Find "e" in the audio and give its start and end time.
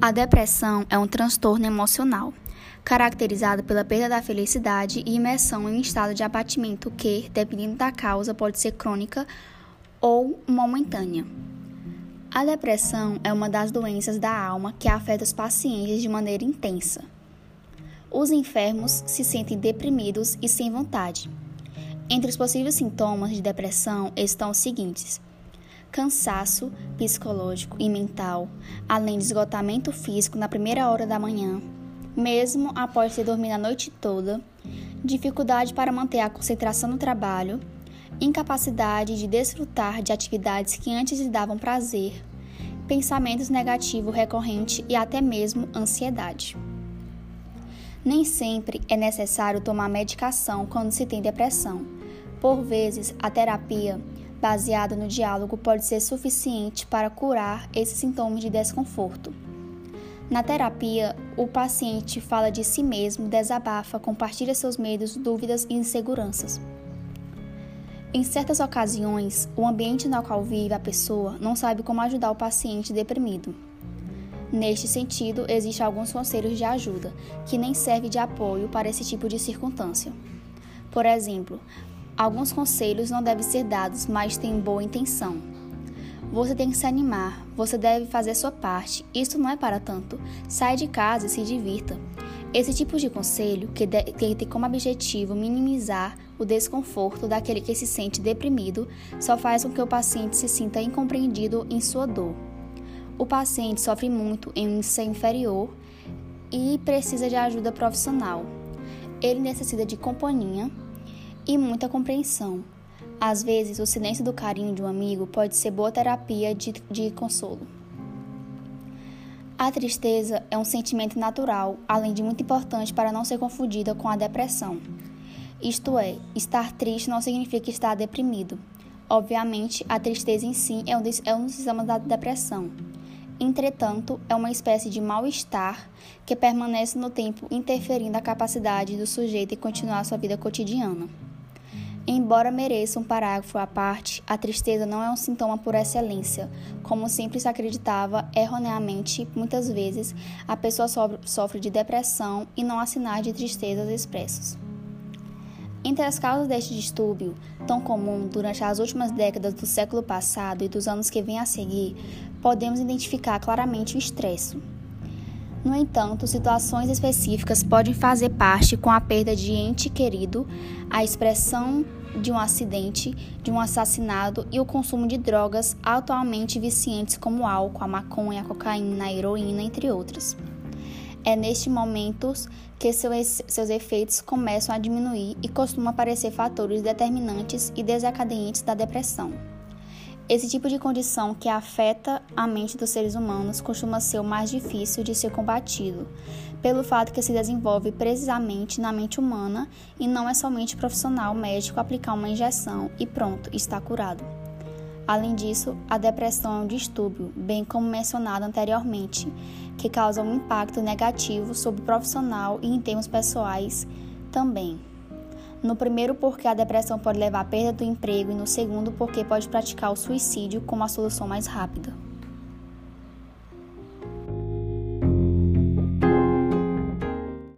5.04-5.16, 20.40-20.48, 27.78-27.88, 44.88-44.96, 65.70-65.74, 91.26-91.28, 106.50-106.80, 111.48-111.56, 152.56-152.64, 160.64-160.68, 174.50-174.58, 185.42-185.48, 187.76-187.82, 199.98-200.06, 202.98-203.06, 212.60-212.68, 218.30-218.34